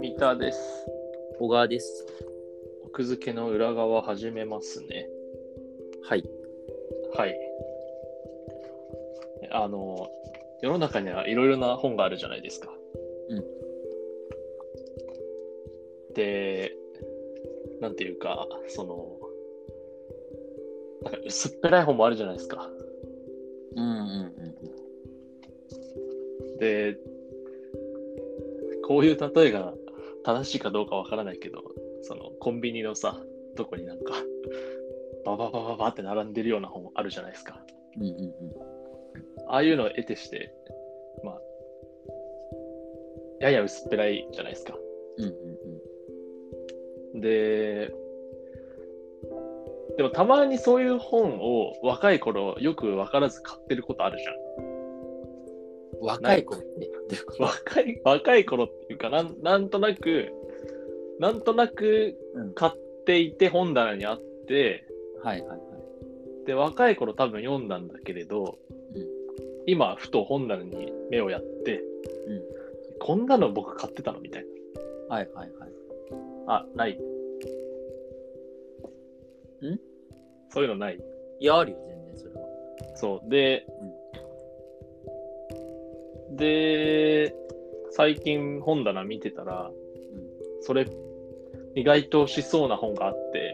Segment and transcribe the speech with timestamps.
[0.00, 0.86] 三田です。
[1.38, 2.04] 小川です。
[2.84, 5.08] 奥付けの裏側始めますね。
[6.02, 6.24] はい。
[7.14, 7.36] はい。
[9.52, 10.10] あの、
[10.62, 12.72] 世の中にはいろいろな本があるじゃないですか。
[13.28, 13.44] うん。
[16.14, 16.72] で、
[17.80, 19.16] なんていうか、その、
[21.04, 22.68] なんか薄っぺらい本もあるじゃないですか。
[23.76, 24.69] うんうんうん
[26.60, 26.96] で、
[28.84, 29.74] こういう例えが
[30.24, 31.62] 正しいかどうかわからないけど、
[32.02, 33.18] そのコンビニのさ、
[33.56, 34.12] とこになんか、
[35.24, 37.60] バババババって並んでるような本あるじゃないですか。
[37.96, 38.02] うん。
[38.02, 38.32] うんうんうん。
[39.48, 40.52] ああいうのを得てして、
[41.24, 41.40] まあ、
[43.40, 44.74] やや薄っぺらいじゃないですか。
[45.18, 45.32] うんうん
[47.14, 47.20] うん。
[47.20, 47.92] で、
[49.96, 54.34] でもたまにそういう本を若い頃よく分からず買ってることあるじゃん。
[56.00, 56.90] 若い子って
[57.38, 60.32] 若い、若い頃っていうかなん、なんとなく、
[61.18, 62.72] なんとなくうん買っ
[63.04, 64.86] ていて本棚にあって、
[65.22, 65.60] はいはいはい。
[66.46, 68.58] で、若い頃多分読んだんだけれど、
[68.94, 69.06] うん
[69.66, 71.82] 今、ふと本棚に目をやって、
[72.26, 72.42] うん
[73.02, 74.44] こんなの僕買ってたのみたい
[75.08, 75.16] な。
[75.16, 75.70] はいはいはい。
[76.48, 76.92] あ、ない。
[76.92, 76.98] ん？
[80.50, 80.98] そういうのない。
[81.40, 82.40] いや、あるよ、全然それは。
[82.96, 83.30] そう。
[83.30, 83.66] で、
[86.30, 87.34] で、
[87.90, 89.70] 最近本棚見てたら、
[90.60, 90.86] それ、
[91.74, 93.52] 意外としそうな本があって、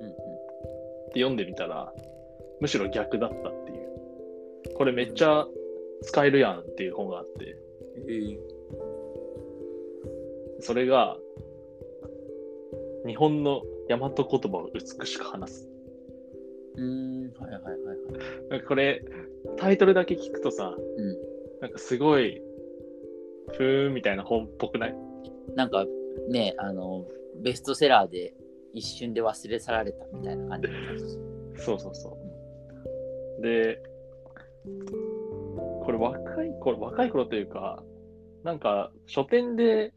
[0.00, 0.12] うんうん。
[0.12, 1.92] で読んでみたら、
[2.60, 4.74] むしろ逆だったっていう。
[4.76, 5.46] これめっちゃ
[6.02, 7.56] 使えるやんっていう本があって、
[8.08, 8.38] え
[10.60, 11.18] それが、
[13.06, 15.68] 日本の大和言葉を美しく話す。
[16.76, 18.62] うーん、はいはいはいはい。
[18.62, 19.04] これ、
[19.56, 21.33] タイトルだけ聞くとさ、うん。
[21.64, 22.42] なんかすごい、
[23.56, 24.94] ふーんみたいな本っぽくない？
[25.56, 25.86] なんか
[26.28, 27.06] ね、あの、
[27.42, 28.34] ベストセラーで
[28.74, 30.68] 一瞬で忘れ去られたみたいな感じ
[31.62, 32.18] そうそうそ
[33.38, 33.42] う。
[33.42, 33.82] で、
[35.80, 37.82] これ若い頃、若い頃というか、
[38.42, 39.94] なんか書店で、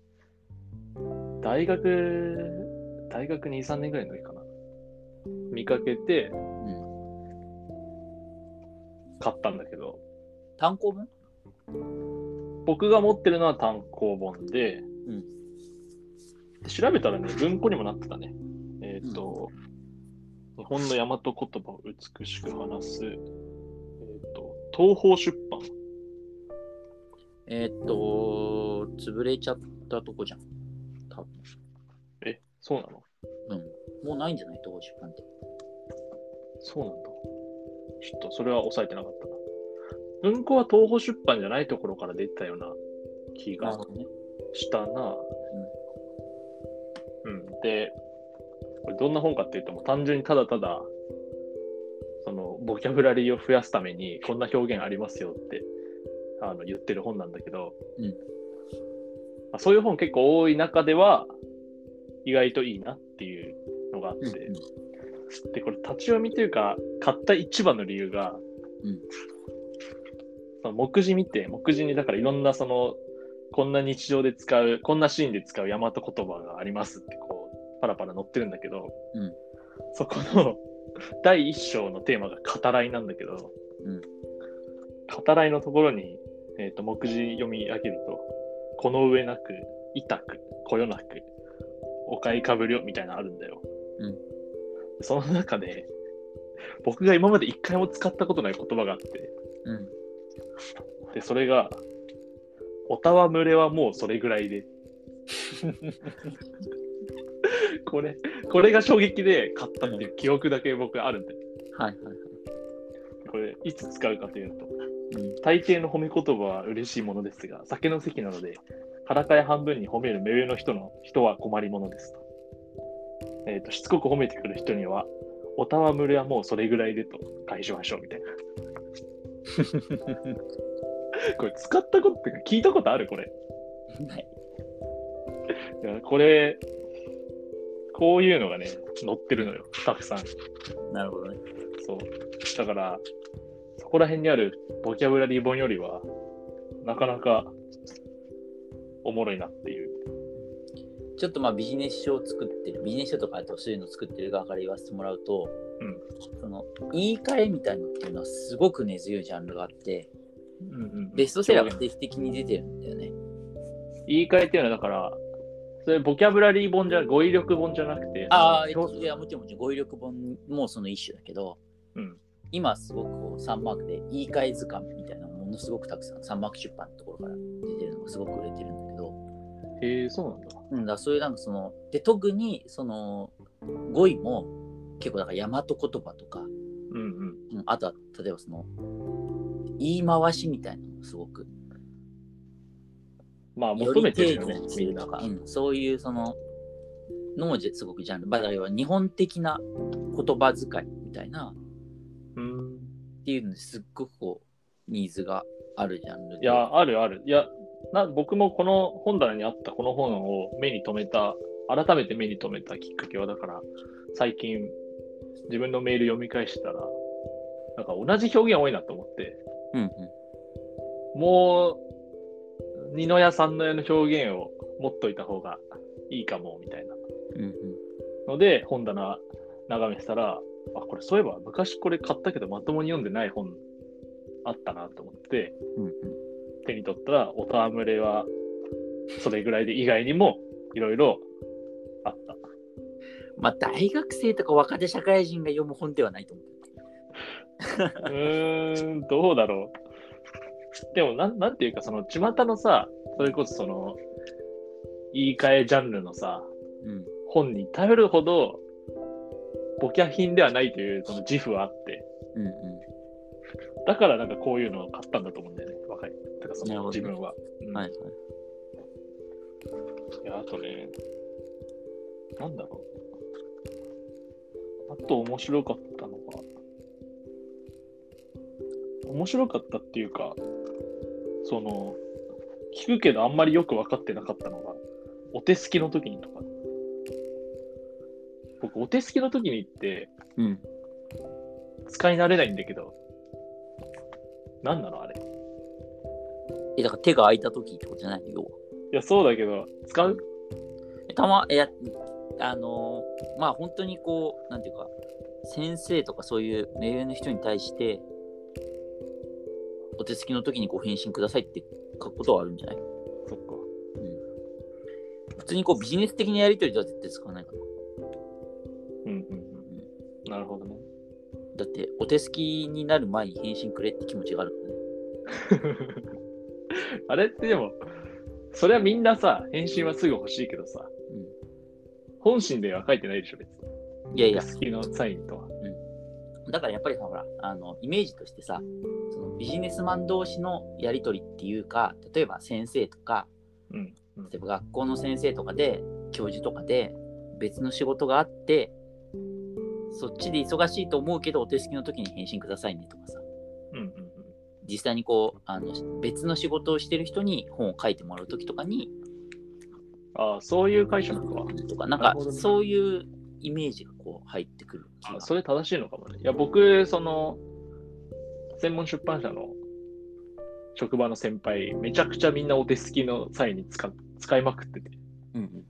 [1.42, 2.50] 大学、
[3.10, 4.42] 大学2、3年ぐらいの時かな。
[5.52, 6.88] 見かけてうん。
[9.20, 10.00] 買ったんだけど、
[10.58, 11.10] 単行本？
[12.66, 15.22] 僕が持ってるのは単行本で、うん。
[16.62, 18.34] で調べたらね、文庫にもなってたね。
[18.82, 19.50] えっ、と、
[20.58, 21.34] 日本の大和言
[21.64, 21.82] 葉を
[22.20, 23.18] 美しく話す、えっ、
[24.34, 25.62] と、東方出版。
[27.50, 30.40] えーっと、潰れちゃったとこじゃん。
[31.10, 31.28] 多分。
[32.26, 33.02] え、そうなの？
[33.50, 34.08] うん。
[34.08, 34.60] もうないんじゃない？
[34.62, 35.24] 東宝出版って。
[36.60, 37.10] そうなんだ。
[38.02, 39.37] ちょっとそれは抑えてなかったな。
[40.24, 42.68] 文庫は東宝出版じゃないところから出てたような
[43.36, 44.06] 気がなるほどね。
[44.54, 45.16] したな。
[47.26, 47.46] うん。
[47.62, 47.92] で、
[48.84, 49.14] これどん。
[49.14, 50.82] な本かっていうと、もう単純にただただ、
[52.24, 54.40] その、ボキャブラリーを増やすために、こん。
[54.40, 55.64] な表現ありますよって、
[56.42, 57.32] あの、言ってる本なん。
[57.32, 58.16] だけど、うん。
[59.52, 61.28] まそういう本結構多い中では、
[62.26, 63.56] 意外といいなっていう
[63.94, 65.52] のがあって、うん。
[65.54, 68.36] で、これ立ち読みというか、買った一番の理由が、
[68.84, 69.00] うん。
[70.62, 72.96] その目次見て、目次にだからいろんなその、
[73.52, 79.34] こんな日常で使う、こんなシーンで使う大和言葉がありますってこう、パラパラ載ってるんだけど、うん
[79.94, 80.58] そこの
[81.24, 83.52] 第一章のテーマが語らいなんだけど、
[83.86, 84.02] うん
[85.26, 86.18] 語らいのところに、
[86.60, 88.20] えっ、と、目次読み上げると、
[88.78, 89.54] この上なく、
[89.96, 91.04] 痛く、こよなく、
[92.08, 93.62] お買いかぶりょみたいなのあるんだよ。
[94.00, 94.18] うん
[95.02, 95.88] その中で、
[96.84, 99.30] 僕が今まで一回も使ったことない言葉があって、
[99.66, 99.90] うん。
[101.14, 101.70] で、それが、
[102.90, 104.66] おたわむれはもうそれぐらいで。
[107.86, 108.18] これ、
[108.50, 111.34] これが衝撃で買ったっていう記憶だけ僕あるんで、
[111.78, 112.16] はいはいはい。
[113.30, 115.36] これ、いつ使うかというと、うん。
[115.42, 118.56] 大抵の褒め言葉は嬉しいものですが、酒の席なので、
[119.06, 122.20] 裸や半分に褒める目上の人の人は困りものですと。
[123.48, 125.06] えっ、と、しつこく褒めてくる人には、
[125.58, 127.18] おたわむれはもうそれぐらいでと
[127.48, 128.28] 返しましょうみたいな。
[131.38, 133.32] これ使ったことってか聞いたことあるこれ。
[134.00, 134.28] ない。
[135.84, 136.58] いやこれ、
[137.94, 139.64] こういうのがね、載ってるのよ。
[139.86, 140.94] たくさん。
[140.94, 141.38] なるほどね。
[141.86, 141.98] そう。
[142.58, 143.00] だから、
[143.78, 146.02] そこら辺にあるボキャブラリー本よりは、
[146.84, 147.46] なかなか
[149.04, 149.87] おもろいなっていう。
[151.18, 155.50] ちょっとまあビジネス書を作ってる、ビジネス書とかあとそういうのを作ってる側から言わせてもらうと、
[155.82, 155.98] うん。
[156.40, 160.10] その言い換えみたいのっていうのはすごく根強いジャンルがあって、
[160.62, 163.12] うんうんベストセラーが定期的に出てるんだよね。
[164.08, 165.14] 言い換えっていうのはだから、
[165.86, 171.58] それボキャブラリー本じゃ、語彙力本じゃなくて、ああ、いや、もちろんもちろん語彙力本もその一種だけど、
[171.96, 172.18] うん。
[172.52, 178.87] 今すごくこう3マークで言い換え図鑑みたいなのものすごくたくさん3マーク出版のところから出てるのがすごく売れてるんだ
[179.82, 180.48] へえ、そうなんだ。
[180.72, 183.32] うん、だそういうなんかその、で、特にその
[183.94, 184.46] 語彙も
[185.00, 186.48] 結構だから大和言葉とか、うん
[186.94, 187.58] うん。
[187.58, 188.66] うん、あとは例えばその
[189.78, 191.46] 言い回しみたいなのもすごく
[193.56, 196.36] まあ、よ求りめてるよねみんなうん、そういうその
[197.38, 201.54] のもじすごくジャンル、まあ、だから日本的な言葉遣いみたいな
[202.36, 202.76] うん。
[202.76, 204.42] っていうのですっごくこ
[204.88, 205.44] うニーズが
[205.76, 206.46] あるジャンルで。
[206.46, 207.22] いや、あるある。
[207.26, 207.46] いや、
[207.94, 211.36] な僕もこの本棚にあったこの本を目に留めた、
[211.68, 213.62] 改めて目に留めたきっかけは、だから、
[214.16, 214.70] 最近、
[215.46, 216.76] 自分のメール読み返したら、
[217.78, 219.38] なんか同じ表現多いなと思って、
[219.74, 219.86] うんう
[221.18, 221.20] ん。
[221.20, 225.58] もう、二の矢三の矢の表現を持っといた方が
[226.10, 226.96] いいかも、みたいな
[227.36, 227.54] うんうん。
[228.28, 229.18] ので、本棚
[229.70, 230.40] 眺めてたら、
[230.76, 233.54] あ、これそういえば昔これ買ったけどまともに読んでない本
[234.46, 235.92] あったなと思って、うんうん。
[236.68, 238.26] 手に取ったら、おたわむれは
[239.20, 240.38] それぐらいで以外にも
[240.76, 241.18] いろいろ
[242.04, 242.36] あった。
[243.40, 246.46] まあ大学生とか若手社会人が読む本ではないと思う。
[248.06, 250.96] うーん、どうだろう。
[250.96, 252.88] でもなん、なんていうか、その、巷のさ、
[253.18, 253.96] それこそその、
[255.14, 256.44] 言い換えジャンルのさ、
[256.84, 257.04] うん。
[257.30, 258.60] 本に頼るほど、
[259.80, 262.04] ボキャ品ではないというその自負はあって、
[262.36, 262.54] うんう
[263.86, 265.76] だからなんかこういうのを買ったんだと思うんだよね、
[266.56, 267.34] その自分は。
[267.62, 267.78] うんん。
[267.78, 267.92] はいはい。
[270.24, 270.90] いや、あとね、
[272.40, 272.82] なんだろ
[274.90, 274.94] う。
[274.94, 276.40] あと面白かったのが、
[279.10, 280.36] 面白かったっていうか、
[281.46, 281.96] その、
[282.76, 284.76] 聞くけどあんまりよく分かってなかったのが、
[285.34, 286.42] お手すきの時にとか。
[288.62, 290.60] 僕、お手すきの時にってうん。
[291.90, 292.94] 使い慣れないんだけど、
[294.64, 295.16] なんなのあれ。
[296.78, 298.22] いえ、だから手が空いた時ってことじゃない？
[298.22, 298.48] のよ。
[298.92, 300.18] や、そうだけど、使う？
[301.16, 301.68] たま、いや、
[302.40, 304.88] あのーまあ本当にこう、なんていうか、
[305.46, 308.00] 先生とかそういう目上の人に対して、
[310.00, 311.64] お手つきの時にご返信くださいって
[311.94, 312.78] 書くことはあるんじゃない？
[313.28, 313.56] そっか。
[315.40, 317.58] 普通にこうビジネス的なやり取りでは絶対使わないかな。
[319.06, 319.38] うんうん
[320.26, 320.32] うん。
[320.32, 320.76] なるほどね。
[321.56, 326.08] だって、お手すきになる前に返信くれって気持ちがあるからね。
[327.08, 327.72] あれってでも、
[328.54, 330.88] それはみんなさ、返信はすぐ欲しいけどさ、
[332.20, 333.56] 本心では書いてないでしょ、別に。
[334.16, 335.48] いやいや、好きのサインとは。
[336.50, 338.62] だからやっぱりさ、ほら、あの、イメージとしてさ、
[339.12, 343.28] そのビジネスマン同士のやり取りっていうか、例えば先生とか、
[343.72, 343.94] うん。
[344.18, 344.30] うん。
[344.30, 346.96] 例えば学校の先生とかで、教授とかで、
[347.40, 348.72] 別の仕事があって、
[349.92, 353.20] そっちで忙しいと思うけど、お手すきの時に返信くださいねとかさ、
[353.74, 354.18] うんうん
[354.68, 358.90] 実際にこう、あの別の仕事をしてる人に本を書いてもらう時とかに、
[360.16, 361.46] ああ、そういう解釈か。
[361.68, 362.32] とか、なんかね。
[362.32, 363.06] そういう
[363.40, 366.18] イメージがこう入ってくるあそれ正しいのかもね。
[366.20, 367.38] いや、僕、その、
[368.60, 369.50] 専門出版社の
[370.76, 374.92] 職場の先輩、めちゃくちゃみんなお手すきの際に使使いまくってて、
[375.36, 375.64] うんうん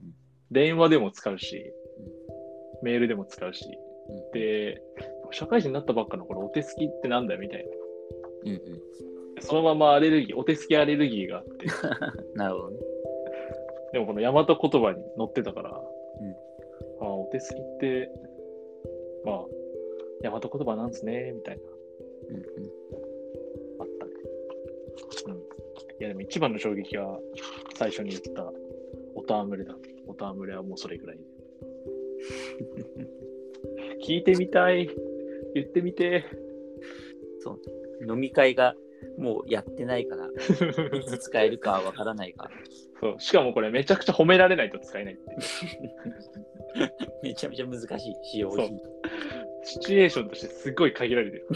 [0.50, 1.74] 電話でも使うし、
[2.82, 3.66] メールでも使うし、
[4.08, 4.30] うん。
[4.32, 4.80] で、
[5.30, 7.70] 社会人になったばっかの頃、お手すきってなんだよみたいな。
[8.48, 8.82] うんうん
[9.40, 11.66] そのままアレルギー、お手すきアレルギーがあって、
[12.32, 12.36] うん。
[12.36, 12.76] なるほどね。
[13.92, 16.30] でもこの大和言葉に載ってたから、うん
[17.00, 18.10] ああ、お手すきって、
[19.24, 19.44] まあ、
[20.22, 21.62] 大和言葉なんですね、みたいな、
[22.30, 22.42] うんうん
[23.80, 24.12] あったね。
[25.26, 25.34] うん。
[25.36, 25.40] い
[26.00, 27.18] や、でも一番の衝撃は、
[27.76, 28.52] 最初に言った、
[29.14, 29.74] おたわむれだ。
[30.06, 31.24] おたわむれはもうそれぐらいで。
[34.04, 34.90] 聞いてみたい。
[35.54, 36.24] 言ってみて。
[38.06, 38.74] 飲み会が
[39.18, 42.50] もうやってないから、いつ使えるかはわからないから、
[43.00, 45.38] そうしかもこれめちゃくちゃ褒められないと使えないっていう。
[47.22, 48.84] めちゃめちゃ難しい、使用頻度。
[49.64, 51.48] シチュエーションとしてすっごい限られてる。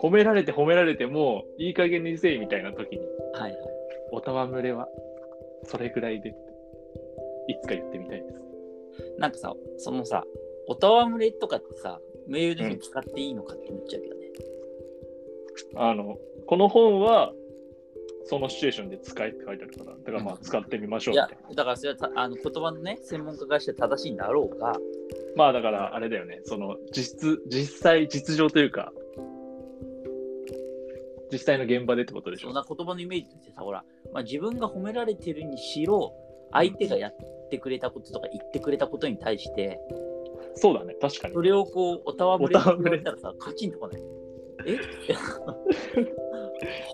[0.00, 3.56] 褒められて褒められてもいい加減にせいみたいな時に、はいはい。
[4.10, 4.88] おたわむれは
[5.62, 6.34] それぐらいで
[7.48, 8.44] いつか言ってみたいです。
[9.18, 10.24] なんかさ、そのさ、
[10.66, 14.13] おたわむれとかってさ、メールで使っていいのかって思っちゃうけどね。
[15.76, 17.32] あの、この本は
[18.24, 24.72] そのシチュエーションで使えって書いてあるから、だからまあ使ってみましょういやだからそれはたあの言葉のね、専門家がして正しいんだろうが、
[25.36, 28.92] まあだからあれだよね、その実、実際、実情というか、
[31.30, 32.48] 実際の現場でってことでしょ。
[32.48, 32.54] そん。
[32.54, 36.14] な言葉のイメージとしてさ、ほら、まあ、自分が褒められてるにしろ、
[36.52, 37.16] 相手がやっ
[37.50, 39.80] てくれたこととか言ってくれたことに対して、
[40.54, 41.34] そうだね、確かに。
[41.34, 41.42] そ。
[41.42, 44.02] れをこう、おたわむれたらさ、カチンとかない？
[44.66, 44.78] え？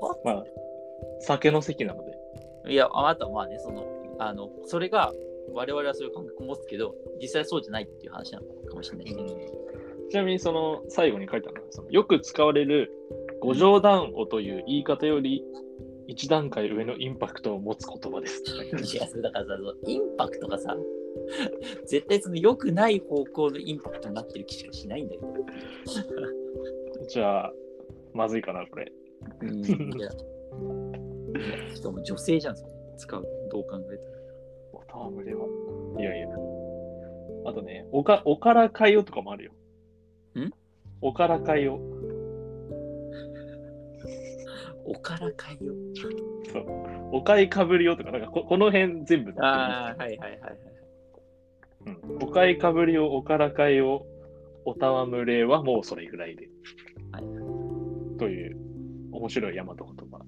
[0.00, 0.16] は？
[0.24, 0.44] まあ、
[1.20, 2.18] 酒の席なので。
[2.72, 3.86] いや、あなたはまあね、その、
[4.18, 5.12] あの、それが、
[5.52, 9.50] 我々はそういう感覚を持つけど、実際そうじゃないっていう話なのかもしれないしね。
[10.10, 12.90] ちなみにその最後に書いてあるのはそのよく使われる
[13.40, 15.44] 五条談語という言い方より
[16.08, 18.42] 一段階上のインパクトを持つ言葉です
[18.96, 20.76] いや、それだからさ、インパクトがさ、
[21.86, 25.20] 絶対その良くない方向のインパクトになってる気しかしないんだよ。
[27.12, 27.52] じゃあ、
[28.14, 28.92] まずいかな、これ。
[29.42, 29.74] うん、し
[31.82, 32.54] かも女性じゃん、
[32.96, 33.26] 使う。
[33.50, 34.10] どう考えたら。
[34.72, 35.44] お戯れは。
[35.98, 36.28] いやいや。
[37.46, 39.52] あとね、おか、おからかよとかもあるよ。
[40.36, 40.52] ん？
[41.00, 41.80] おからかよ。
[44.86, 45.74] おからかいよ。
[46.52, 46.64] そう。
[47.10, 50.56] おかいかぶりよとか、なんかここの辺全部ああ、はいはいはいはい。
[51.86, 51.98] うん。
[52.22, 54.06] おかいかぶりよ、おからかよ、
[54.64, 56.48] おたわむれはもうそれぐらいで。
[58.18, 58.56] という
[59.12, 60.20] 面白い大和言葉。